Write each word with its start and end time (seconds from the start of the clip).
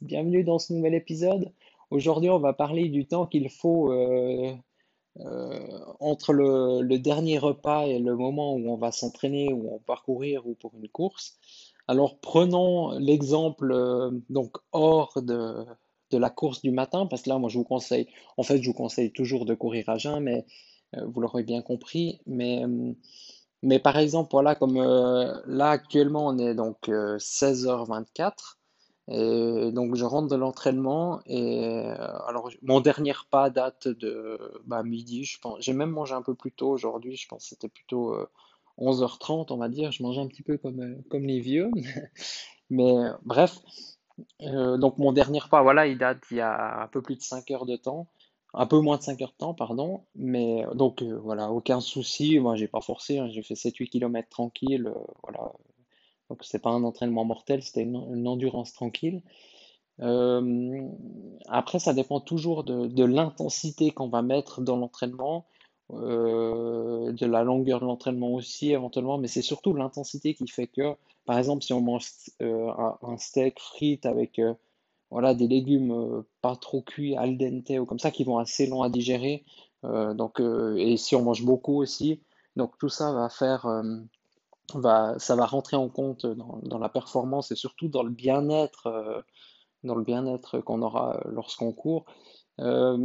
bienvenue 0.00 0.44
dans 0.44 0.58
ce 0.58 0.72
nouvel 0.72 0.94
épisode. 0.94 1.52
Aujourd'hui, 1.90 2.30
on 2.30 2.38
va 2.38 2.52
parler 2.52 2.88
du 2.88 3.06
temps 3.06 3.26
qu'il 3.26 3.50
faut 3.50 3.92
euh, 3.92 4.54
euh, 5.20 5.78
entre 6.00 6.32
le, 6.32 6.98
dernier 6.98 7.38
repas 7.38 7.86
et 7.86 7.98
le 7.98 8.16
moment 8.16 8.54
où 8.54 8.70
on 8.70 8.76
va 8.76 8.92
s'entraîner 8.92 9.52
ou 9.52 9.74
en 9.74 9.78
parcourir 9.80 10.46
ou 10.46 10.54
pour 10.54 10.72
une 10.74 10.88
course. 10.88 11.36
Alors 11.88 12.18
prenons 12.20 12.98
l'exemple 12.98 13.72
euh, 13.72 14.10
donc 14.30 14.56
hors 14.72 15.20
de, 15.22 15.64
la 16.12 16.30
course 16.30 16.62
du 16.62 16.70
matin, 16.70 17.06
parce 17.06 17.22
que 17.22 17.30
là, 17.30 17.38
moi, 17.38 17.48
je 17.48 17.58
vous 17.58 17.64
conseille, 17.64 18.06
en 18.36 18.42
fait, 18.42 18.62
je 18.62 18.68
vous 18.68 18.74
conseille 18.74 19.12
toujours 19.12 19.46
de 19.46 19.54
courir 19.54 19.88
à 19.88 19.98
jeun, 19.98 20.20
mais 20.20 20.46
vous 20.96 21.20
l'aurez 21.20 21.42
bien 21.42 21.60
compris. 21.60 22.20
Mais, 22.26 22.64
mais 23.62 23.78
par 23.78 23.98
exemple, 23.98 24.30
voilà, 24.32 24.54
comme 24.54 24.76
là, 25.46 25.68
actuellement, 25.68 26.28
on 26.28 26.38
est 26.38 26.54
donc 26.54 26.88
16h24. 26.88 28.57
Et 29.10 29.70
donc 29.72 29.94
je 29.94 30.04
rentre 30.04 30.28
de 30.28 30.36
l'entraînement 30.36 31.20
et 31.26 31.64
alors 32.26 32.50
mon 32.62 32.80
dernier 32.80 33.12
repas 33.12 33.48
date 33.50 33.88
de 33.88 34.38
bah, 34.66 34.82
midi, 34.82 35.24
je 35.24 35.38
pense. 35.40 35.56
J'ai 35.60 35.72
même 35.72 35.90
mangé 35.90 36.14
un 36.14 36.22
peu 36.22 36.34
plus 36.34 36.52
tôt 36.52 36.68
aujourd'hui, 36.68 37.16
je 37.16 37.26
pense 37.28 37.44
que 37.44 37.48
c'était 37.48 37.68
plutôt 37.68 38.14
11h30, 38.78 39.46
on 39.52 39.56
va 39.56 39.68
dire. 39.68 39.92
Je 39.92 40.02
mangeais 40.02 40.20
un 40.20 40.26
petit 40.26 40.42
peu 40.42 40.56
comme, 40.58 40.80
euh, 40.80 40.96
comme 41.10 41.24
les 41.24 41.40
vieux. 41.40 41.70
Mais 42.70 42.96
euh, 42.96 43.12
bref, 43.24 43.58
euh, 44.42 44.76
donc 44.76 44.98
mon 44.98 45.12
dernier 45.12 45.40
repas, 45.40 45.62
voilà, 45.62 45.86
il 45.86 45.98
date 45.98 46.22
il 46.30 46.38
y 46.38 46.40
a 46.40 46.82
un 46.82 46.88
peu 46.88 47.02
plus 47.02 47.16
de 47.16 47.22
5 47.22 47.50
heures 47.50 47.66
de 47.66 47.76
temps. 47.76 48.08
Un 48.54 48.66
peu 48.66 48.80
moins 48.80 48.96
de 48.96 49.02
5 49.02 49.20
heures 49.22 49.32
de 49.32 49.36
temps, 49.36 49.54
pardon. 49.54 50.04
Mais 50.14 50.64
donc 50.74 51.02
voilà, 51.02 51.50
aucun 51.50 51.80
souci. 51.80 52.38
Moi, 52.38 52.56
j'ai 52.56 52.68
pas 52.68 52.80
forcé. 52.80 53.18
hein. 53.18 53.28
J'ai 53.28 53.42
fait 53.42 53.54
7-8 53.54 53.88
km 53.90 54.28
tranquille. 54.28 54.92
voilà. 55.22 55.52
Donc 56.30 56.40
c'est 56.42 56.58
pas 56.58 56.70
un 56.70 56.84
entraînement 56.84 57.24
mortel, 57.24 57.62
c'était 57.62 57.82
une, 57.82 58.26
endurance 58.26 58.72
tranquille. 58.72 59.22
après, 61.48 61.78
ça 61.78 61.94
dépend 61.94 62.20
toujours 62.20 62.64
de, 62.64 63.04
l'intensité 63.04 63.90
qu'on 63.90 64.08
va 64.08 64.22
mettre 64.22 64.60
dans 64.60 64.76
l'entraînement 64.76 65.46
euh, 65.90 67.12
de 67.12 67.24
la 67.24 67.42
longueur 67.42 67.80
de 67.80 67.86
l'entraînement 67.86 68.34
aussi 68.34 68.72
éventuellement, 68.72 69.16
mais 69.16 69.28
c'est 69.28 69.40
surtout 69.40 69.72
l'intensité 69.72 70.34
qui 70.34 70.46
fait 70.46 70.66
que, 70.66 70.94
par 71.24 71.38
exemple, 71.38 71.62
si 71.62 71.72
on 71.72 71.80
mange 71.80 72.04
euh, 72.42 72.70
un 73.02 73.16
steak 73.16 73.58
frites 73.58 74.04
avec 74.04 74.38
euh, 74.38 74.52
voilà, 75.10 75.32
des 75.34 75.48
légumes 75.48 76.24
pas 76.42 76.56
trop 76.56 76.82
cuits 76.82 77.16
al 77.16 77.38
dente 77.38 77.70
ou 77.70 77.86
comme 77.86 77.98
ça 77.98 78.10
qui 78.10 78.24
vont 78.24 78.36
assez 78.36 78.66
long 78.66 78.82
à 78.82 78.90
digérer, 78.90 79.44
donc, 79.82 80.40
et 80.40 80.96
si 80.96 81.14
on 81.14 81.22
mange 81.22 81.44
beaucoup 81.44 81.80
aussi, 81.80 82.20
donc 82.56 82.76
tout 82.78 82.88
ça 82.88 83.12
va 83.12 83.28
faire, 83.30 83.66
ça 84.70 85.36
va 85.36 85.46
rentrer 85.46 85.76
en 85.76 85.88
compte 85.88 86.26
dans, 86.26 86.78
la 86.78 86.88
performance 86.88 87.50
et 87.50 87.56
surtout 87.56 87.88
dans 87.88 88.02
le 88.02 88.10
bien-être, 88.10 89.24
dans 89.84 89.94
le 89.94 90.04
bien-être 90.04 90.60
qu'on 90.60 90.82
aura 90.82 91.20
lorsqu'on 91.26 91.72
court. 91.72 92.06
Euh, 92.60 92.98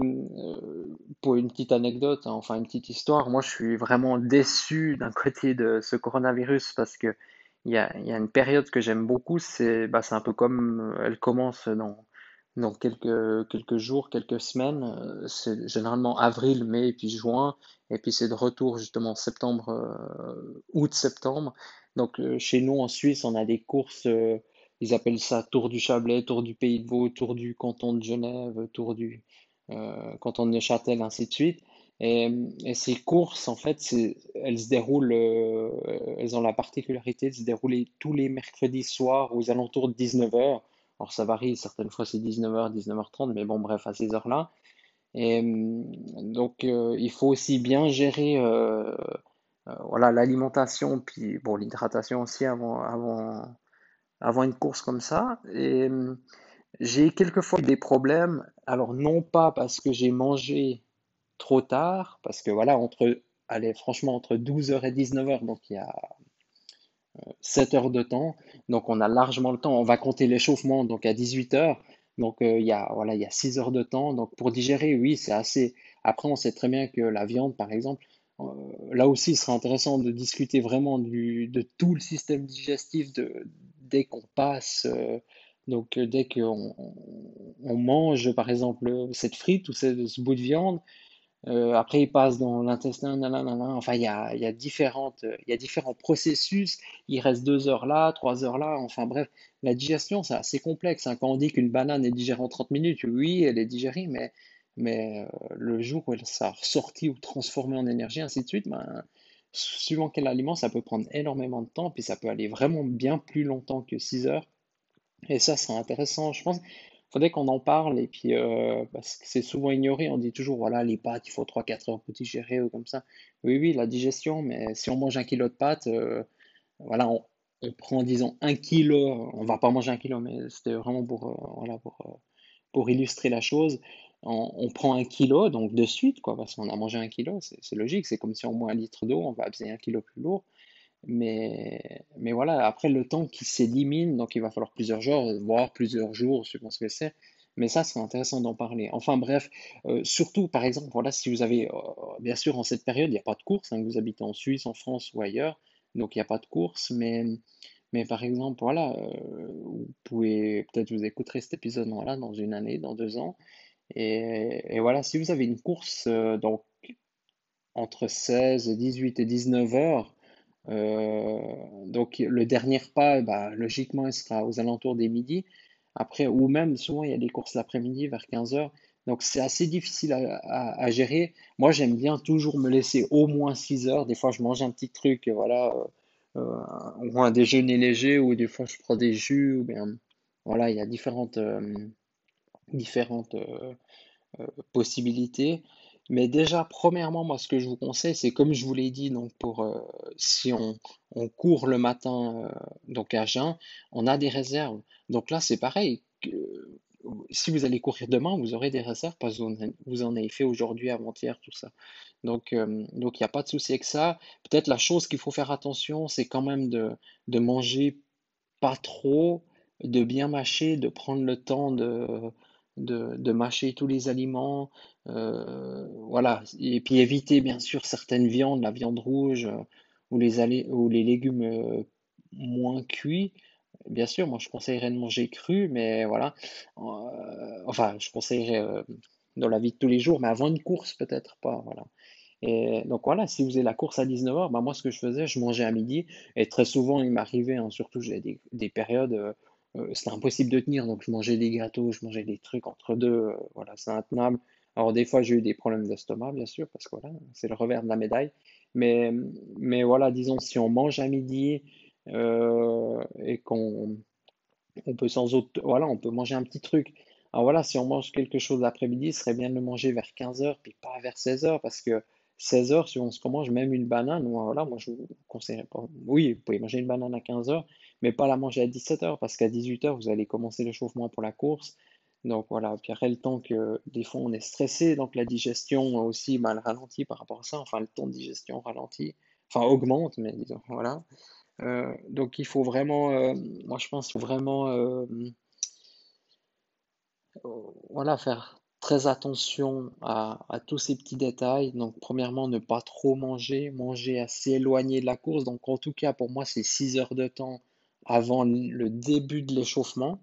pour 1.21 1.35
une 1.35 1.47
petite 1.47 1.71
anecdote, 1.71 2.25
hein, 2.25 2.31
enfin 2.31 2.55
une 2.55 2.65
petite 2.65 2.89
histoire, 2.89 3.29
moi 3.29 3.41
je 3.41 3.49
suis 3.49 3.77
vraiment 3.77 4.17
déçu 4.17 4.97
d'un 4.97 5.11
côté 5.11 5.53
de 5.53 5.79
ce 5.79 5.95
coronavirus 5.95 6.73
parce 6.75 6.97
que 6.97 7.15
il 7.65 7.71
y 7.71 7.77
a, 7.77 7.95
une 7.95 8.29
période 8.29 8.69
que 8.71 8.81
j'aime 8.81 9.05
beaucoup, 9.05 9.37
c'est 9.37 9.87
bah, 9.87 10.01
un 10.09 10.21
peu 10.21 10.33
comme 10.33 10.97
elle 11.01 11.19
commence 11.19 11.67
dans, 11.69 12.03
dans 12.55 12.73
quelques, 12.73 13.49
quelques 13.49 13.77
jours, 13.77 14.09
quelques 14.09 14.39
semaines, 14.39 14.83
euh, 14.83 15.27
c'est 15.27 15.67
généralement 15.67 16.17
avril, 16.17 16.63
mai 16.65 16.89
et 16.89 16.93
puis 16.93 17.09
juin, 17.09 17.55
et 17.89 17.97
puis 17.97 18.11
c'est 18.11 18.27
de 18.27 18.33
retour 18.33 18.77
justement 18.77 19.15
septembre, 19.15 19.69
euh, 19.69 20.63
août-septembre. 20.73 21.53
Donc 21.95 22.19
chez 22.39 22.61
nous 22.61 22.79
en 22.79 22.87
Suisse, 22.87 23.23
on 23.23 23.35
a 23.35 23.45
des 23.45 23.61
courses, 23.61 24.07
ils 24.81 24.93
appellent 24.93 25.19
ça 25.19 25.43
Tour 25.51 25.69
du 25.69 25.79
Chablais, 25.79 26.23
Tour 26.23 26.41
du 26.41 26.55
Pays 26.55 26.79
de 26.79 26.87
Vaud, 26.87 27.09
Tour 27.09 27.35
du 27.35 27.55
canton 27.55 27.93
de 27.93 28.03
Genève, 28.03 28.67
Tour 28.73 28.95
du, 28.95 29.23
euh, 29.69 30.17
canton 30.17 30.45
de 30.45 30.51
Neuchâtel, 30.51 31.01
ainsi 31.01 31.27
de 31.27 31.33
suite. 31.33 31.61
Et, 31.99 32.29
ces 32.73 32.95
courses, 32.95 33.47
en 33.47 33.55
fait, 33.55 33.79
elles 34.35 34.59
se 34.59 34.67
déroulent, 34.67 35.13
euh, 35.13 35.69
elles 36.17 36.35
ont 36.35 36.41
la 36.41 36.51
particularité 36.51 37.29
de 37.29 37.35
se 37.35 37.43
dérouler 37.43 37.87
tous 37.99 38.13
les 38.13 38.27
mercredis 38.27 38.83
soirs 38.83 39.33
aux 39.33 39.49
alentours 39.49 39.87
de 39.87 39.93
19h. 39.93 40.61
Alors 40.99 41.11
ça 41.11 41.25
varie, 41.25 41.57
certaines 41.57 41.89
fois 41.89 42.05
c'est 42.05 42.19
19h, 42.19 42.73
19h30, 42.73 43.33
mais 43.33 43.45
bon, 43.45 43.59
bref, 43.59 43.85
à 43.87 43.93
ces 43.93 44.13
heures-là. 44.13 44.51
Et 45.15 45.41
donc, 45.43 46.63
euh, 46.63 46.95
il 46.97 47.11
faut 47.11 47.27
aussi 47.27 47.59
bien 47.59 47.87
gérer 47.87 48.37
euh, 48.39 48.95
euh, 49.67 49.75
voilà, 49.87 50.11
l'alimentation, 50.11 50.99
puis 50.99 51.37
bon, 51.39 51.55
l'hydratation 51.55 52.21
aussi 52.21 52.45
avant, 52.45 52.81
avant, 52.81 53.55
avant 54.21 54.43
une 54.43 54.55
course 54.55 54.81
comme 54.81 55.01
ça. 55.01 55.39
Et 55.53 55.89
j'ai 56.79 57.11
quelquefois 57.11 57.61
des 57.61 57.77
problèmes, 57.77 58.45
alors 58.65 58.93
non 58.93 59.21
pas 59.21 59.51
parce 59.51 59.79
que 59.79 59.91
j'ai 59.91 60.11
mangé 60.11 60.83
trop 61.37 61.61
tard, 61.61 62.19
parce 62.23 62.41
que 62.41 62.51
voilà, 62.51 62.77
entre, 62.77 63.21
allez, 63.47 63.73
franchement, 63.73 64.15
entre 64.15 64.35
12h 64.35 64.83
et 64.85 64.91
19h, 64.91 65.45
donc 65.45 65.69
il 65.69 65.73
y 65.73 65.77
a 65.77 65.93
7 67.41 67.73
euh, 67.73 67.77
heures 67.77 67.89
de 67.89 68.03
temps, 68.03 68.35
donc 68.69 68.89
on 68.89 69.01
a 69.01 69.07
largement 69.07 69.51
le 69.51 69.57
temps, 69.57 69.77
on 69.79 69.83
va 69.83 69.97
compter 69.97 70.27
l'échauffement, 70.27 70.83
donc 70.83 71.05
à 71.05 71.13
18h, 71.13 71.77
donc 72.17 72.41
euh, 72.41 72.59
il 72.59 72.65
y 72.65 72.71
a, 72.71 72.91
voilà, 72.93 73.15
il 73.15 73.21
y 73.21 73.25
a 73.25 73.31
6 73.31 73.59
heures 73.59 73.71
de 73.71 73.83
temps, 73.83 74.13
donc 74.13 74.35
pour 74.35 74.51
digérer, 74.51 74.95
oui, 74.95 75.17
c'est 75.17 75.31
assez. 75.31 75.75
Après, 76.03 76.27
on 76.29 76.35
sait 76.35 76.51
très 76.51 76.69
bien 76.69 76.87
que 76.87 77.01
la 77.01 77.25
viande, 77.25 77.55
par 77.55 77.71
exemple, 77.71 78.05
euh, 78.39 78.45
là 78.91 79.07
aussi, 79.07 79.31
il 79.31 79.35
sera 79.35 79.53
intéressant 79.53 79.97
de 79.99 80.11
discuter 80.11 80.59
vraiment 80.61 80.99
du, 80.99 81.47
de 81.47 81.61
tout 81.77 81.95
le 81.95 82.01
système 82.01 82.45
digestif 82.45 83.13
de, 83.13 83.47
dès 83.81 84.05
qu'on 84.05 84.23
passe 84.35 84.87
donc, 85.67 85.97
euh, 85.97 86.05
dès 86.05 86.27
qu'on 86.27 86.75
on 87.63 87.77
mange, 87.77 88.33
par 88.33 88.49
exemple, 88.49 88.91
cette 89.13 89.35
frite 89.35 89.69
ou 89.69 89.73
ce, 89.73 90.07
ce 90.07 90.21
bout 90.21 90.35
de 90.35 90.41
viande, 90.41 90.79
euh, 91.47 91.73
après, 91.73 92.01
il 92.01 92.11
passe 92.11 92.39
dans 92.39 92.63
l'intestin, 92.63 93.21
enfin, 93.75 93.93
il 93.95 94.01
y 94.01 94.07
a, 94.07 94.33
y 94.35 94.45
a 94.45 94.53
différentes, 94.53 95.25
il 95.45 95.49
y 95.51 95.53
a 95.53 95.57
différents 95.57 95.93
processus. 95.93 96.77
Il 97.09 97.19
reste 97.19 97.43
deux 97.43 97.67
heures 97.67 97.85
là, 97.85 98.13
trois 98.13 98.45
heures 98.45 98.57
là. 98.57 98.77
Enfin, 98.79 99.05
bref, 99.05 99.29
la 99.61 99.73
digestion, 99.75 100.23
c'est 100.23 100.35
assez 100.35 100.59
complexe. 100.59 101.05
hein. 101.07 101.15
Quand 101.17 101.29
on 101.29 101.37
dit 101.37 101.51
qu'une 101.51 101.69
banane 101.69 102.05
est 102.05 102.11
digérée 102.11 102.41
en 102.41 102.47
30 102.47 102.71
minutes, 102.71 103.03
oui, 103.03 103.43
elle 103.43 103.57
est 103.57 103.65
digérée, 103.65 104.07
mais, 104.07 104.31
mais 104.77 105.25
euh, 105.33 105.47
le 105.55 105.81
jour 105.81 106.03
où 106.07 106.13
elle 106.13 106.25
sera 106.25 106.51
ressortie 106.51 107.09
ou 107.09 107.15
transformée 107.19 107.77
en 107.77 107.87
énergie, 107.87 108.21
ainsi 108.21 108.41
de 108.43 108.47
suite, 108.47 108.67
ben, 108.69 109.03
suivant 109.51 110.09
quel 110.09 110.27
aliment, 110.27 110.55
ça 110.55 110.69
peut 110.69 110.81
prendre 110.81 111.07
énormément 111.11 111.61
de 111.61 111.67
temps, 111.69 111.91
puis 111.91 112.03
ça 112.03 112.15
peut 112.15 112.29
aller 112.29 112.47
vraiment 112.47 112.83
bien 112.85 113.17
plus 113.17 113.43
longtemps 113.43 113.81
que 113.81 113.99
6 113.99 114.27
heures. 114.27 114.47
Et 115.29 115.39
ça, 115.39 115.57
c'est 115.57 115.73
intéressant. 115.73 116.33
Je 116.33 116.43
pense 116.43 116.59
faudrait 117.13 117.29
qu'on 117.29 117.47
en 117.47 117.59
parle. 117.59 117.99
Et 117.99 118.07
puis, 118.07 118.33
euh, 118.33 118.83
parce 118.91 119.17
que 119.17 119.25
c'est 119.27 119.43
souvent 119.43 119.71
ignoré. 119.71 120.09
On 120.09 120.17
dit 120.17 120.33
toujours, 120.33 120.57
voilà, 120.57 120.83
les 120.83 120.97
pâtes, 120.97 121.27
il 121.27 121.31
faut 121.31 121.45
3-4 121.45 121.91
heures 121.91 122.01
pour 122.01 122.13
digérer 122.13 122.59
ou 122.59 122.69
comme 122.69 122.87
ça. 122.87 123.05
Oui, 123.43 123.57
oui, 123.59 123.73
la 123.73 123.87
digestion. 123.87 124.41
Mais 124.41 124.73
si 124.75 124.89
on 124.89 124.97
mange 124.97 125.15
un 125.17 125.23
kilo 125.23 125.47
de 125.47 125.53
pâtes, 125.53 125.87
euh, 125.87 126.23
voilà, 126.79 127.07
on, 127.09 127.23
prend, 127.77 128.03
disons, 128.03 128.35
un 128.41 128.55
kilo. 128.55 129.29
On 129.33 129.45
va 129.45 129.57
pas 129.59 129.69
manger 129.69 129.91
un 129.91 129.97
kilo, 129.97 130.19
mais 130.19 130.49
c'était 130.49 130.73
vraiment 130.73 131.05
pour, 131.05 131.27
euh, 131.27 131.53
voilà, 131.57 131.77
pour, 131.77 132.19
pour 132.73 132.89
illustrer 132.89 133.29
la 133.29 133.41
chose. 133.41 133.79
On, 134.23 134.51
on, 134.55 134.69
prend 134.69 134.95
un 134.95 135.03
kilo, 135.03 135.49
donc 135.49 135.73
de 135.73 135.85
suite, 135.85 136.21
quoi, 136.21 136.35
parce 136.35 136.55
qu'on 136.55 136.69
a 136.69 136.75
mangé 136.75 136.97
un 136.97 137.09
kilo. 137.09 137.39
C'est 137.41 137.75
logique. 137.75 138.07
C'est 138.07 138.17
comme 138.17 138.33
si 138.33 138.45
on 138.47 138.55
boit 138.55 138.71
un 138.71 138.75
litre 138.75 139.05
d'eau, 139.05 139.21
on 139.21 139.33
va 139.33 139.45
abuser 139.45 139.69
un 139.69 139.77
kilo 139.77 140.01
plus 140.01 140.21
lourd. 140.21 140.45
Mais, 141.05 142.05
mais 142.17 142.31
voilà, 142.31 142.65
après 142.65 142.89
le 142.89 143.07
temps 143.07 143.27
qui 143.27 143.45
s'élimine, 143.45 144.15
donc 144.15 144.35
il 144.35 144.41
va 144.41 144.51
falloir 144.51 144.71
plusieurs 144.71 145.01
jours, 145.01 145.33
voire 145.41 145.73
plusieurs 145.73 146.13
jours, 146.13 146.45
je 146.45 146.57
pense 146.57 146.77
que 146.77 146.87
c'est. 146.87 147.13
Mais 147.55 147.67
ça, 147.67 147.83
c'est 147.83 147.99
intéressant 147.99 148.41
d'en 148.41 148.55
parler. 148.55 148.89
Enfin 148.93 149.17
bref, 149.17 149.49
euh, 149.85 150.03
surtout 150.03 150.47
par 150.47 150.63
exemple, 150.63 150.89
voilà, 150.91 151.11
si 151.11 151.29
vous 151.29 151.41
avez, 151.43 151.69
euh, 151.69 151.77
bien 152.19 152.35
sûr, 152.35 152.57
en 152.57 152.63
cette 152.63 152.83
période, 152.85 153.09
il 153.09 153.13
n'y 153.13 153.19
a 153.19 153.23
pas 153.23 153.35
de 153.35 153.43
course, 153.43 153.71
hein, 153.71 153.79
que 153.81 153.85
vous 153.85 153.97
habitez 153.97 154.23
en 154.23 154.33
Suisse, 154.33 154.65
en 154.65 154.73
France 154.73 155.13
ou 155.13 155.21
ailleurs, 155.21 155.59
donc 155.93 156.15
il 156.15 156.19
n'y 156.19 156.23
a 156.23 156.25
pas 156.25 156.39
de 156.39 156.45
course, 156.47 156.91
mais, 156.91 157.25
mais 157.91 158.05
par 158.05 158.23
exemple, 158.23 158.59
voilà, 158.61 158.95
euh, 158.97 159.47
vous 159.63 159.87
pouvez, 160.03 160.65
peut-être 160.73 160.91
vous 160.91 161.05
écouterez 161.05 161.41
cet 161.41 161.53
épisode 161.53 161.89
voilà, 161.89 162.17
dans 162.17 162.33
une 162.33 162.53
année, 162.53 162.79
dans 162.79 162.95
deux 162.95 163.17
ans, 163.17 163.37
et, 163.95 164.63
et 164.75 164.79
voilà, 164.79 165.03
si 165.03 165.19
vous 165.19 165.29
avez 165.29 165.45
une 165.45 165.59
course 165.61 166.07
donc 166.07 166.63
entre 167.75 168.07
16, 168.07 168.69
18 168.77 169.19
et 169.19 169.25
19 169.25 169.75
heures, 169.75 170.15
donc 170.67 172.19
le 172.19 172.45
dernier 172.45 172.77
repas, 172.77 173.21
bah, 173.21 173.51
logiquement, 173.55 174.07
il 174.07 174.13
sera 174.13 174.45
aux 174.45 174.59
alentours 174.59 174.95
des 174.95 175.09
midis. 175.09 175.45
Après, 175.95 176.27
ou 176.27 176.47
même 176.47 176.77
souvent, 176.77 177.03
il 177.03 177.11
y 177.11 177.13
a 177.13 177.17
des 177.17 177.29
courses 177.29 177.53
l'après-midi 177.53 178.07
vers 178.07 178.25
15 178.27 178.55
heures. 178.55 178.71
Donc, 179.05 179.21
c'est 179.21 179.41
assez 179.41 179.67
difficile 179.67 180.13
à, 180.13 180.89
gérer. 180.91 181.33
Moi, 181.59 181.71
j'aime 181.71 181.95
bien 181.95 182.17
toujours 182.17 182.57
me 182.57 182.69
laisser 182.69 183.05
au 183.11 183.27
moins 183.27 183.53
6 183.53 183.87
heures. 183.89 184.05
Des 184.05 184.15
fois, 184.15 184.31
je 184.31 184.41
mange 184.41 184.61
un 184.61 184.71
petit 184.71 184.89
truc, 184.89 185.27
voilà, 185.27 185.73
euh, 185.75 186.39
euh, 186.39 187.11
ou 187.11 187.21
un 187.21 187.31
déjeuner 187.31 187.77
léger, 187.77 188.17
ou 188.19 188.35
des 188.35 188.47
fois, 188.47 188.65
je 188.65 188.77
prends 188.79 188.95
des 188.95 189.13
jus, 189.13 189.57
ou 189.57 189.63
bien, 189.65 189.87
voilà, 190.45 190.69
il 190.69 190.77
y 190.77 190.79
a 190.81 190.85
différentes, 190.85 191.37
euh, 191.37 191.89
différentes 192.71 193.35
euh, 193.35 193.73
euh, 194.39 194.47
possibilités. 194.71 195.63
Mais 196.09 196.27
déjà, 196.27 196.65
premièrement, 196.65 197.23
moi, 197.23 197.37
ce 197.37 197.47
que 197.47 197.59
je 197.59 197.67
vous 197.67 197.77
conseille, 197.77 198.15
c'est 198.15 198.31
comme 198.31 198.53
je 198.53 198.65
vous 198.65 198.73
l'ai 198.73 198.91
dit, 198.91 199.09
donc 199.09 199.31
pour 199.39 199.63
euh, 199.63 199.79
si 200.17 200.51
on, 200.51 200.77
on 201.15 201.29
court 201.29 201.67
le 201.67 201.77
matin, 201.77 202.43
euh, 202.43 202.49
donc 202.87 203.13
à 203.13 203.25
jeun, 203.25 203.57
on 203.91 204.07
a 204.07 204.17
des 204.17 204.29
réserves. 204.29 204.81
Donc 205.09 205.31
là, 205.31 205.39
c'est 205.39 205.57
pareil. 205.57 206.03
si 207.29 207.51
vous 207.51 207.65
allez 207.65 207.79
courir 207.79 208.07
demain, 208.09 208.37
vous 208.37 208.53
aurez 208.53 208.69
des 208.69 208.81
réserves 208.81 209.15
parce 209.19 209.37
que 209.37 209.43
vous 209.85 210.03
en 210.03 210.15
avez 210.15 210.29
fait 210.29 210.43
aujourd'hui, 210.43 210.89
avant-hier, 210.89 211.39
tout 211.41 211.51
ça. 211.51 211.71
Donc, 212.23 212.53
euh, 212.53 212.85
donc 212.93 213.19
il 213.19 213.23
n'y 213.23 213.25
a 213.25 213.29
pas 213.29 213.43
de 213.43 213.49
souci 213.49 213.73
avec 213.73 213.83
ça. 213.83 214.19
Peut-être 214.49 214.67
la 214.67 214.77
chose 214.77 215.07
qu'il 215.07 215.19
faut 215.19 215.31
faire 215.31 215.51
attention, 215.51 216.07
c'est 216.07 216.25
quand 216.25 216.41
même 216.41 216.69
de, 216.69 216.91
de 217.27 217.39
manger 217.39 217.99
pas 218.59 218.75
trop, 218.75 219.43
de 219.83 220.03
bien 220.03 220.27
mâcher, 220.27 220.77
de 220.77 220.89
prendre 220.89 221.23
le 221.23 221.41
temps 221.41 221.71
de, 221.71 222.07
de, 222.77 223.31
mâcher 223.31 223.73
tous 223.73 223.87
les 223.87 224.09
aliments, 224.09 224.69
euh, 225.07 225.87
voilà, 226.07 226.43
et 226.59 226.81
puis 226.81 226.99
éviter 226.99 227.41
bien 227.41 227.59
sûr 227.59 227.85
certaines 227.85 228.27
viandes, 228.27 228.61
la 228.61 228.71
viande 228.71 228.99
rouge 228.99 229.45
euh, 229.45 229.57
ou 230.11 230.19
les, 230.19 230.65
ou 230.69 230.89
les 230.89 231.03
légumes 231.03 231.43
euh, 231.43 231.83
moins 232.31 232.83
cuits. 232.83 233.33
Bien 233.89 234.05
sûr, 234.05 234.27
moi 234.27 234.39
je 234.39 234.49
conseillerais 234.49 234.91
de 234.91 234.97
manger 234.97 235.27
cru, 235.27 235.67
mais 235.69 236.05
voilà, 236.05 236.35
enfin 236.75 237.95
je 237.99 238.09
conseillerais 238.11 238.63
dans 239.35 239.49
la 239.49 239.59
vie 239.59 239.71
de 239.71 239.77
tous 239.77 239.87
les 239.87 239.99
jours, 239.99 240.21
mais 240.21 240.29
avant 240.29 240.47
une 240.47 240.61
course 240.61 240.93
peut-être 240.93 241.37
pas, 241.41 241.61
voilà. 241.65 241.83
Et 242.41 242.83
donc 242.85 243.01
voilà, 243.05 243.27
si 243.27 243.43
vous 243.43 243.51
avez 243.51 243.63
la 243.63 243.73
course 243.73 243.99
à 243.99 244.05
19h, 244.05 244.51
bah 244.51 244.61
moi 244.61 244.73
ce 244.73 244.83
que 244.83 244.91
je 244.91 244.99
faisais, 244.99 245.27
je 245.27 245.39
mangeais 245.39 245.63
à 245.63 245.71
midi. 245.71 246.05
Et 246.35 246.47
très 246.47 246.65
souvent, 246.65 247.01
il 247.01 247.11
m'arrivait, 247.11 247.55
hein, 247.55 247.69
surtout 247.69 248.01
j'ai 248.01 248.19
des, 248.19 248.39
des 248.51 248.69
périodes, 248.69 249.35
c'était 249.93 250.11
impossible 250.11 250.51
de 250.51 250.59
tenir. 250.59 250.85
Donc 250.85 251.03
je 251.03 251.11
mangeais 251.11 251.37
des 251.37 251.51
gâteaux, 251.51 251.91
je 251.91 251.99
mangeais 252.05 252.23
des 252.23 252.37
trucs 252.37 252.67
entre 252.67 252.95
deux. 252.95 253.11
euh, 253.11 253.33
voilà, 253.55 253.73
c'est 253.75 253.91
intenable. 253.91 254.39
Alors 254.75 254.93
des 254.93 255.05
fois, 255.05 255.21
j'ai 255.21 255.35
eu 255.35 255.41
des 255.41 255.53
problèmes 255.53 255.87
d'estomac, 255.87 256.31
bien 256.31 256.45
sûr, 256.45 256.67
parce 256.69 256.85
que 256.85 256.95
voilà, 256.99 257.15
c'est 257.33 257.47
le 257.47 257.55
revers 257.55 257.83
de 257.83 257.87
la 257.87 257.95
médaille. 257.95 258.31
Mais, 258.75 259.11
mais 259.59 259.83
voilà, 259.83 260.11
disons, 260.11 260.39
si 260.39 260.57
on 260.57 260.69
mange 260.69 260.99
à 260.99 261.07
midi 261.07 261.61
euh, 262.07 263.03
et 263.23 263.37
qu'on 263.39 263.97
on 264.87 264.95
peut 264.95 265.07
sans 265.07 265.35
autre, 265.35 265.61
voilà, 265.63 265.87
on 265.87 265.97
peut 265.97 266.09
manger 266.09 266.35
un 266.35 266.43
petit 266.43 266.59
truc. 266.59 266.93
Alors 267.31 267.43
voilà, 267.43 267.63
si 267.63 267.77
on 267.77 267.85
mange 267.85 268.11
quelque 268.11 268.39
chose 268.39 268.61
l'après-midi, 268.61 269.13
ce 269.13 269.21
serait 269.21 269.33
bien 269.35 269.49
de 269.49 269.55
le 269.55 269.61
manger 269.61 269.91
vers 269.91 270.13
15 270.15 270.41
heures, 270.41 270.59
puis 270.61 270.75
pas 270.81 270.99
vers 271.01 271.17
16 271.17 271.45
heures, 271.45 271.61
parce 271.61 271.81
que 271.81 272.03
16 272.37 272.71
heures, 272.73 272.89
si 272.89 272.99
on 272.99 273.11
se 273.11 273.25
mange 273.27 273.49
même 273.51 273.73
une 273.73 273.87
banane, 273.87 274.27
voilà, 274.27 274.65
moi 274.65 274.77
je 274.79 274.91
vous 274.91 275.07
conseillerais 275.27 275.65
pas. 275.65 275.85
Oui, 276.05 276.33
vous 276.33 276.41
pouvez 276.41 276.59
manger 276.59 276.79
une 276.79 276.87
banane 276.87 277.13
à 277.15 277.21
15 277.21 277.49
heures, 277.49 277.65
mais 278.01 278.11
pas 278.11 278.27
la 278.27 278.37
manger 278.37 278.61
à 278.61 278.67
17 278.67 279.03
heures, 279.03 279.19
parce 279.19 279.37
qu'à 279.37 279.49
18 279.49 279.85
heures, 279.85 279.95
vous 279.95 280.09
allez 280.09 280.25
commencer 280.25 280.63
l'échauffement 280.63 281.09
pour 281.09 281.23
la 281.23 281.31
course. 281.31 281.77
Donc 282.23 282.47
voilà, 282.49 282.75
puis 282.81 282.93
après 282.93 283.09
le 283.09 283.17
temps 283.17 283.41
que 283.41 283.81
des 283.85 284.03
fois 284.03 284.21
on 284.21 284.31
est 284.31 284.39
stressé, 284.39 284.95
donc 284.95 285.15
la 285.15 285.25
digestion 285.25 285.95
aussi 285.97 286.39
mal 286.39 286.59
ralentit 286.59 287.03
par 287.05 287.19
rapport 287.19 287.39
à 287.41 287.43
ça, 287.43 287.59
enfin 287.59 287.81
le 287.81 287.87
temps 287.87 288.07
de 288.07 288.13
digestion 288.13 288.61
ralentit, 288.61 289.15
enfin 289.53 289.65
augmente, 289.65 290.17
mais 290.17 290.31
disons, 290.31 290.61
voilà. 290.69 291.03
Euh, 291.61 291.93
donc 292.09 292.39
il 292.39 292.45
faut 292.45 292.63
vraiment, 292.63 293.11
euh, 293.11 293.33
moi 293.65 293.77
je 293.77 293.89
pense 293.89 294.15
vraiment 294.15 294.69
euh, 294.69 295.05
voilà, 297.89 298.17
faire 298.17 298.62
très 298.83 299.07
attention 299.07 299.91
à, 300.01 300.59
tous 300.67 300.77
ces 300.77 300.97
petits 300.97 301.15
détails. 301.15 301.71
Donc 301.71 301.97
premièrement, 302.01 302.49
ne 302.49 302.59
pas 302.59 302.81
trop 302.81 303.15
manger, 303.15 303.71
manger 303.71 304.19
assez 304.19 304.51
éloigné 304.51 304.99
de 304.99 305.05
la 305.05 305.15
course. 305.15 305.45
Donc 305.45 305.69
en 305.69 305.77
tout 305.77 305.93
cas, 305.93 306.11
pour 306.11 306.29
moi, 306.29 306.43
c'est 306.43 306.63
6 306.63 306.97
heures 306.97 307.15
de 307.15 307.29
temps 307.29 307.61
avant 308.05 308.43
le 308.43 308.89
début 308.89 309.41
de 309.41 309.55
l'échauffement. 309.55 310.19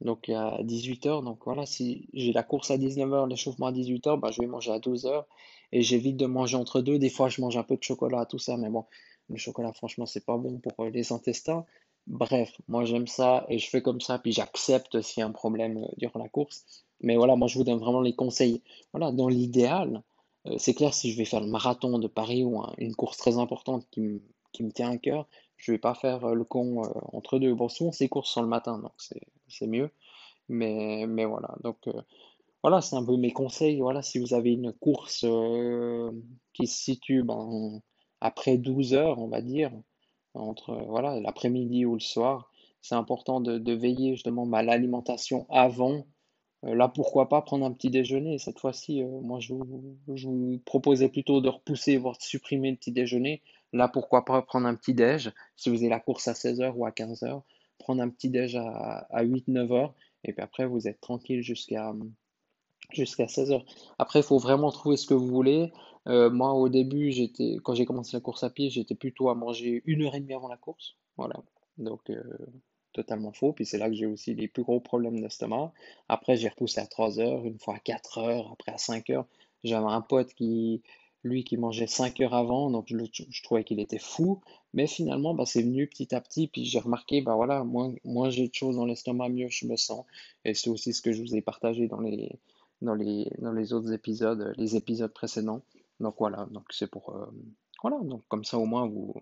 Donc 0.00 0.30
à 0.30 0.62
18 0.62 1.06
heures. 1.06 1.22
Donc 1.22 1.40
voilà, 1.44 1.66
si 1.66 2.08
j'ai 2.14 2.32
la 2.32 2.42
course 2.42 2.70
à 2.70 2.78
19 2.78 3.12
heures, 3.12 3.26
l'échauffement 3.26 3.66
à 3.66 3.72
18 3.72 4.06
heures, 4.06 4.18
bah, 4.18 4.30
je 4.32 4.40
vais 4.40 4.46
manger 4.46 4.72
à 4.72 4.78
12 4.78 5.04
heures. 5.04 5.26
Et 5.70 5.82
j'évite 5.82 6.16
de 6.16 6.26
manger 6.26 6.56
entre 6.56 6.80
deux. 6.80 6.98
Des 6.98 7.10
fois, 7.10 7.28
je 7.28 7.42
mange 7.42 7.58
un 7.58 7.64
peu 7.64 7.76
de 7.76 7.82
chocolat, 7.82 8.24
tout 8.24 8.38
ça. 8.38 8.56
Mais 8.56 8.70
bon, 8.70 8.86
le 9.28 9.36
chocolat, 9.36 9.74
franchement, 9.74 10.06
c'est 10.06 10.24
pas 10.24 10.38
bon 10.38 10.58
pour 10.58 10.86
les 10.86 11.12
intestins. 11.12 11.66
Bref, 12.06 12.60
moi 12.68 12.84
j'aime 12.84 13.06
ça 13.06 13.46
et 13.48 13.58
je 13.58 13.68
fais 13.68 13.82
comme 13.82 14.00
ça. 14.00 14.18
Puis 14.18 14.32
j'accepte 14.32 15.02
s'il 15.02 15.20
y 15.20 15.22
a 15.22 15.26
un 15.26 15.32
problème 15.32 15.78
euh, 15.78 15.88
durant 15.98 16.18
la 16.20 16.30
course. 16.30 16.83
Mais 17.00 17.16
voilà, 17.16 17.36
moi 17.36 17.48
je 17.48 17.58
vous 17.58 17.64
donne 17.64 17.78
vraiment 17.78 18.00
les 18.00 18.14
conseils. 18.14 18.62
Voilà, 18.92 19.12
dans 19.12 19.28
l'idéal, 19.28 20.02
euh, 20.46 20.56
c'est 20.58 20.74
clair, 20.74 20.94
si 20.94 21.12
je 21.12 21.18
vais 21.18 21.24
faire 21.24 21.40
le 21.40 21.46
marathon 21.48 21.98
de 21.98 22.08
Paris 22.08 22.44
ou 22.44 22.60
un- 22.60 22.72
une 22.78 22.94
course 22.94 23.16
très 23.18 23.38
importante 23.38 23.86
qui 23.90 24.00
me, 24.00 24.22
qui 24.52 24.62
me 24.64 24.72
tient 24.72 24.90
à 24.90 24.98
cœur, 24.98 25.26
je 25.56 25.72
vais 25.72 25.78
pas 25.78 25.94
faire 25.94 26.24
euh, 26.24 26.34
le 26.34 26.44
con 26.44 26.84
euh, 26.84 26.88
entre 27.12 27.38
deux. 27.38 27.54
Bon, 27.54 27.68
souvent 27.68 27.92
ces 27.92 28.08
courses 28.08 28.30
sont 28.30 28.42
le 28.42 28.48
matin, 28.48 28.78
donc 28.78 28.92
c'est 29.48 29.66
mieux. 29.66 29.90
Mais, 30.48 31.06
mais 31.08 31.24
voilà, 31.26 31.54
donc 31.64 31.78
voilà, 32.62 32.80
c'est 32.80 32.96
un 32.96 33.04
peu 33.04 33.16
mes 33.16 33.32
conseils. 33.32 33.80
Voilà, 33.80 34.02
si 34.02 34.18
vous 34.18 34.34
avez 34.34 34.52
une 34.52 34.72
course 34.72 35.24
qui 36.52 36.66
se 36.66 36.76
situe 36.82 37.22
ben, 37.22 37.80
après 38.20 38.56
12 38.56 38.94
heures, 38.94 39.18
on 39.18 39.28
va 39.28 39.42
dire, 39.42 39.72
entre 40.34 40.74
voilà, 40.88 41.20
l'après-midi 41.20 41.84
ou 41.86 41.94
le 41.94 42.00
soir, 42.00 42.50
c'est 42.82 42.94
important 42.94 43.40
de, 43.40 43.58
de 43.58 43.72
veiller 43.72 44.14
justement 44.14 44.46
ben, 44.46 44.58
à 44.58 44.62
l'alimentation 44.62 45.46
avant. 45.50 46.06
Euh, 46.64 46.74
là, 46.74 46.88
pourquoi 46.88 47.28
pas 47.28 47.42
prendre 47.42 47.66
un 47.66 47.72
petit 47.72 47.90
déjeuner? 47.90 48.38
Cette 48.38 48.58
fois-ci, 48.58 49.02
euh, 49.02 49.20
moi, 49.20 49.40
je 49.40 49.54
vous, 49.54 50.60
proposais 50.64 51.08
plutôt 51.08 51.40
de 51.40 51.48
repousser, 51.48 51.96
voire 51.96 52.16
de 52.16 52.22
supprimer 52.22 52.70
le 52.70 52.76
petit 52.76 52.92
déjeuner. 52.92 53.42
Là, 53.72 53.88
pourquoi 53.88 54.24
pas 54.24 54.40
prendre 54.42 54.66
un 54.66 54.74
petit 54.74 54.94
déj, 54.94 55.32
si 55.56 55.68
vous 55.68 55.76
avez 55.76 55.88
la 55.88 56.00
course 56.00 56.28
à 56.28 56.34
16 56.34 56.60
heures 56.60 56.78
ou 56.78 56.86
à 56.86 56.92
15 56.92 57.24
heures, 57.24 57.42
prendre 57.78 58.02
un 58.02 58.08
petit 58.08 58.30
déj 58.30 58.56
à, 58.56 59.06
à 59.10 59.24
8-9 59.24 59.72
heures, 59.72 59.94
et 60.24 60.32
puis 60.32 60.42
après, 60.42 60.66
vous 60.66 60.86
êtes 60.88 61.00
tranquille 61.00 61.42
jusqu'à 61.42 61.92
jusqu'à 62.92 63.26
16 63.26 63.52
heures. 63.52 63.64
Après, 63.98 64.20
il 64.20 64.22
faut 64.22 64.38
vraiment 64.38 64.70
trouver 64.70 64.96
ce 64.96 65.06
que 65.06 65.14
vous 65.14 65.26
voulez. 65.26 65.72
Euh, 66.06 66.30
moi, 66.30 66.52
au 66.52 66.68
début, 66.68 67.10
j'étais, 67.12 67.56
quand 67.62 67.74
j'ai 67.74 67.86
commencé 67.86 68.16
la 68.16 68.20
course 68.20 68.44
à 68.44 68.50
pied, 68.50 68.70
j'étais 68.70 68.94
plutôt 68.94 69.28
à 69.30 69.34
manger 69.34 69.82
une 69.86 70.02
heure 70.02 70.14
et 70.14 70.20
demie 70.20 70.34
avant 70.34 70.48
la 70.48 70.56
course. 70.56 70.96
Voilà. 71.16 71.36
Donc, 71.78 72.10
totalement 72.94 73.32
faux. 73.32 73.52
Puis 73.52 73.66
c'est 73.66 73.78
là 73.78 73.88
que 73.88 73.94
j'ai 73.94 74.06
aussi 74.06 74.34
les 74.34 74.48
plus 74.48 74.62
gros 74.62 74.80
problèmes 74.80 75.20
d'estomac. 75.20 75.72
Après, 76.08 76.36
j'ai 76.36 76.48
repoussé 76.48 76.80
à 76.80 76.86
3 76.86 77.20
heures, 77.20 77.44
une 77.44 77.58
fois 77.58 77.74
à 77.76 77.78
4 77.78 78.18
heures, 78.18 78.50
après 78.52 78.72
à 78.72 78.78
5 78.78 79.10
heures. 79.10 79.26
J'avais 79.64 79.86
un 79.86 80.00
pote 80.00 80.32
qui, 80.34 80.82
lui, 81.22 81.44
qui 81.44 81.56
mangeait 81.56 81.86
5 81.86 82.20
heures 82.20 82.34
avant, 82.34 82.70
donc 82.70 82.86
je, 82.88 83.42
trouvais 83.42 83.64
qu'il 83.64 83.80
était 83.80 83.98
fou. 83.98 84.40
Mais 84.72 84.86
finalement, 84.86 85.34
bah, 85.34 85.44
c'est 85.46 85.62
venu 85.62 85.86
petit 85.86 86.14
à 86.14 86.20
petit. 86.20 86.48
Puis 86.48 86.64
j'ai 86.64 86.78
remarqué, 86.78 87.20
bah 87.20 87.34
voilà, 87.34 87.64
moins, 87.64 87.94
moins 88.04 88.30
j'ai 88.30 88.48
de 88.48 88.54
choses 88.54 88.76
dans 88.76 88.86
l'estomac, 88.86 89.28
mieux 89.28 89.48
je 89.48 89.66
me 89.66 89.76
sens. 89.76 90.04
Et 90.44 90.54
c'est 90.54 90.70
aussi 90.70 90.92
ce 90.94 91.02
que 91.02 91.12
je 91.12 91.22
vous 91.22 91.34
ai 91.36 91.42
partagé 91.42 91.88
dans 91.88 92.00
les, 92.00 92.38
dans 92.82 92.94
les, 92.94 93.30
dans 93.38 93.52
les 93.52 93.72
autres 93.72 93.92
épisodes, 93.92 94.52
les 94.56 94.76
épisodes 94.76 95.12
précédents. 95.12 95.62
Donc 96.00 96.16
voilà, 96.18 96.46
donc 96.50 96.64
c'est 96.70 96.90
pour, 96.90 97.10
euh, 97.10 97.26
voilà, 97.82 97.98
donc 98.02 98.22
comme 98.28 98.44
ça 98.44 98.58
au 98.58 98.66
moins 98.66 98.86
vous, 98.86 99.14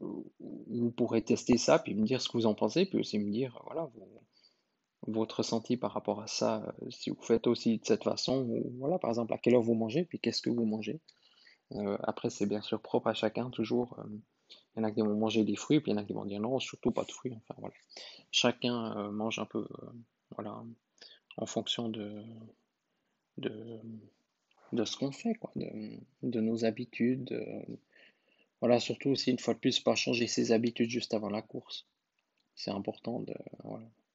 vous 0.00 0.90
pourrez 0.90 1.22
tester 1.22 1.56
ça, 1.58 1.78
puis 1.78 1.94
me 1.94 2.04
dire 2.04 2.20
ce 2.20 2.28
que 2.28 2.36
vous 2.36 2.46
en 2.46 2.54
pensez, 2.54 2.86
puis 2.86 2.98
aussi 2.98 3.18
me 3.18 3.30
dire, 3.30 3.60
voilà, 3.66 3.84
vous- 3.94 4.22
votre 5.06 5.38
ressenti 5.38 5.76
par 5.76 5.92
rapport 5.92 6.20
à 6.22 6.26
ça, 6.26 6.74
euh, 6.82 6.90
si 6.90 7.10
vous 7.10 7.22
faites 7.22 7.46
aussi 7.46 7.78
de 7.78 7.84
cette 7.86 8.04
façon, 8.04 8.42
ou 8.48 8.72
voilà, 8.78 8.98
par 8.98 9.10
exemple, 9.10 9.32
à 9.34 9.38
quelle 9.38 9.54
heure 9.54 9.62
vous 9.62 9.74
mangez, 9.74 10.04
puis 10.04 10.18
qu'est-ce 10.20 10.42
que 10.42 10.50
vous 10.50 10.64
mangez. 10.66 11.00
Euh, 11.74 11.98
après, 12.02 12.30
c'est 12.30 12.46
bien 12.46 12.62
sûr 12.62 12.80
propre 12.82 13.08
à 13.08 13.14
chacun, 13.14 13.50
toujours. 13.50 13.98
euh, 14.00 14.08
il 14.76 14.80
y 14.80 14.82
en 14.82 14.88
a 14.88 14.92
qui 14.92 15.02
vont 15.02 15.16
manger 15.16 15.44
des 15.44 15.56
fruits, 15.56 15.80
puis 15.80 15.92
il 15.92 15.94
y 15.96 15.98
en 15.98 16.02
a 16.02 16.04
qui 16.04 16.14
vont 16.14 16.24
dire 16.26 16.40
non, 16.40 16.58
surtout 16.60 16.92
pas 16.92 17.04
de 17.04 17.12
fruits. 17.12 17.34
Enfin 17.36 17.56
voilà. 17.60 17.74
Chacun 18.32 18.96
euh, 18.98 19.10
mange 19.12 19.38
un 19.40 19.46
peu, 19.46 19.60
euh, 19.82 19.86
voilà, 20.36 20.62
en 21.38 21.46
fonction 21.46 21.88
de, 21.90 22.24
de, 23.38 23.80
de 24.72 24.84
ce 24.84 24.96
qu'on 24.96 25.12
fait, 25.12 25.34
quoi, 25.34 25.52
de, 25.56 25.66
de 26.22 26.40
nos 26.40 26.64
habitudes. 26.64 27.32
Voilà, 28.60 28.80
surtout 28.80 29.10
aussi, 29.10 29.30
une 29.30 29.38
fois 29.38 29.54
de 29.54 29.60
plus, 29.60 29.80
pas 29.80 29.94
changer 29.94 30.26
ses 30.26 30.52
habitudes 30.52 30.90
juste 30.90 31.14
avant 31.14 31.30
la 31.30 31.42
course. 31.42 31.86
C'est 32.54 32.72
important 32.72 33.24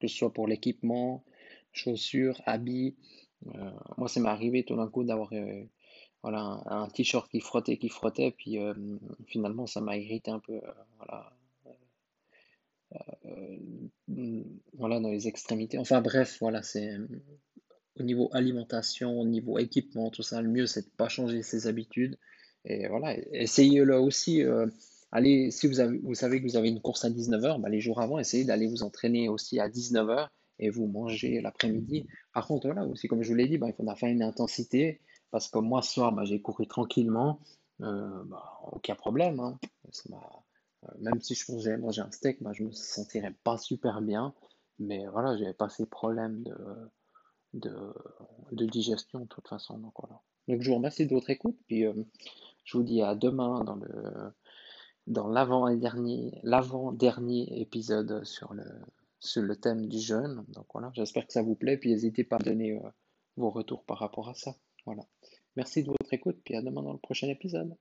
que 0.00 0.08
ce 0.08 0.16
soit 0.16 0.32
pour 0.32 0.46
l'équipement, 0.46 1.24
chaussures, 1.72 2.40
habits. 2.44 2.94
Euh, 3.54 3.70
moi, 3.96 4.08
ça 4.08 4.20
m'est 4.20 4.28
arrivé 4.28 4.64
tout 4.64 4.76
d'un 4.76 4.88
coup 4.88 5.04
d'avoir 5.04 5.32
euh, 5.32 5.64
voilà, 6.22 6.62
un, 6.66 6.88
t-shirt 6.88 7.30
qui 7.30 7.40
frottait, 7.40 7.78
qui 7.78 7.88
frottait, 7.88 8.32
puis 8.32 8.58
euh, 8.58 8.74
finalement, 9.26 9.66
ça 9.66 9.80
m'a 9.80 9.96
irrité 9.96 10.30
un 10.30 10.40
peu. 10.40 10.60
voilà, 14.74 15.00
dans 15.00 15.10
les 15.10 15.26
extrémités. 15.26 15.78
Enfin 15.78 16.00
bref, 16.00 16.38
voilà, 16.40 16.62
c'est 16.62 16.96
au 17.96 18.02
niveau 18.02 18.28
alimentation, 18.32 19.20
au 19.20 19.24
niveau 19.24 19.58
équipement, 19.58 20.10
tout 20.10 20.22
ça, 20.22 20.42
le 20.42 20.48
mieux 20.48 20.66
c'est 20.66 20.82
de 20.82 20.90
pas 20.96 21.08
changer 21.08 21.42
ses 21.42 21.66
habitudes. 21.66 22.18
Et 22.64 22.88
voilà, 22.88 23.16
essayez-le 23.32 23.98
aussi. 23.98 24.42
euh, 24.42 24.66
allez, 25.12 25.50
si 25.50 25.66
vous, 25.66 25.80
avez, 25.80 25.98
vous 25.98 26.14
savez 26.14 26.40
que 26.40 26.46
vous 26.46 26.56
avez 26.56 26.68
une 26.68 26.80
course 26.80 27.04
à 27.04 27.10
19h, 27.10 27.60
bah, 27.60 27.68
les 27.68 27.80
jours 27.80 28.00
avant, 28.00 28.18
essayez 28.18 28.44
d'aller 28.44 28.66
vous 28.66 28.82
entraîner 28.82 29.28
aussi 29.28 29.60
à 29.60 29.68
19h 29.68 30.28
et 30.58 30.70
vous 30.70 30.86
mangez 30.86 31.40
l'après-midi. 31.40 32.06
Par 32.32 32.46
contre, 32.46 32.66
voilà, 32.66 32.84
aussi 32.86 33.08
comme 33.08 33.22
je 33.22 33.28
vous 33.28 33.34
l'ai 33.34 33.48
dit, 33.48 33.58
bah, 33.58 33.66
il 33.68 33.74
faudra 33.74 33.96
faire 33.96 34.08
une 34.08 34.22
intensité 34.22 35.00
parce 35.30 35.48
que 35.48 35.58
moi, 35.58 35.82
ce 35.82 35.92
soir, 35.94 36.12
bah, 36.12 36.24
j'ai 36.24 36.40
couru 36.40 36.66
tranquillement, 36.66 37.40
euh, 37.80 38.22
bah, 38.26 38.60
aucun 38.72 38.94
problème. 38.94 39.40
hein. 39.40 39.58
M'a- 40.08 40.20
euh, 40.84 40.88
même 41.00 41.20
si 41.20 41.34
je 41.34 41.50
mangeais, 41.52 41.76
manger 41.76 42.02
un 42.02 42.10
steak, 42.10 42.42
bah, 42.42 42.52
je 42.52 42.62
me 42.64 42.70
sentirais 42.72 43.34
pas 43.44 43.58
super 43.58 44.00
bien. 44.00 44.34
Mais 44.78 45.06
voilà, 45.06 45.36
j'avais 45.36 45.54
pas 45.54 45.68
ces 45.68 45.86
problèmes 45.86 46.42
de, 47.52 47.94
de, 48.52 48.66
digestion 48.66 49.20
de 49.20 49.26
toute 49.26 49.48
façon. 49.48 49.78
Donc 49.78 49.92
voilà. 50.00 50.20
Donc 50.48 50.62
je 50.62 50.68
vous 50.68 50.76
remercie 50.76 51.06
de 51.06 51.14
votre 51.14 51.30
écoute, 51.30 51.56
puis 51.66 51.84
je 52.64 52.76
vous 52.76 52.82
dis 52.82 53.02
à 53.02 53.14
demain 53.14 53.64
dans 53.64 53.76
le 53.76 54.32
dans 55.06 55.28
l'avant-dernier 55.28 56.40
l'avant-dernier 56.42 57.60
épisode 57.60 58.24
sur 58.24 58.54
le 58.54 59.56
thème 59.56 59.86
du 59.86 60.00
jeûne. 60.00 60.44
Donc 60.48 60.66
voilà, 60.72 60.90
j'espère 60.94 61.26
que 61.26 61.32
ça 61.32 61.42
vous 61.42 61.54
plaît, 61.54 61.76
puis 61.76 61.90
n'hésitez 61.90 62.24
pas 62.24 62.36
à 62.36 62.40
donner 62.40 62.72
euh, 62.72 62.88
vos 63.36 63.50
retours 63.50 63.84
par 63.84 63.98
rapport 63.98 64.28
à 64.28 64.34
ça. 64.34 64.56
Voilà. 64.86 65.02
Merci 65.56 65.82
de 65.82 65.88
votre 65.88 66.12
écoute, 66.12 66.40
puis 66.44 66.56
à 66.56 66.62
demain 66.62 66.82
dans 66.82 66.92
le 66.92 66.98
prochain 66.98 67.28
épisode. 67.28 67.76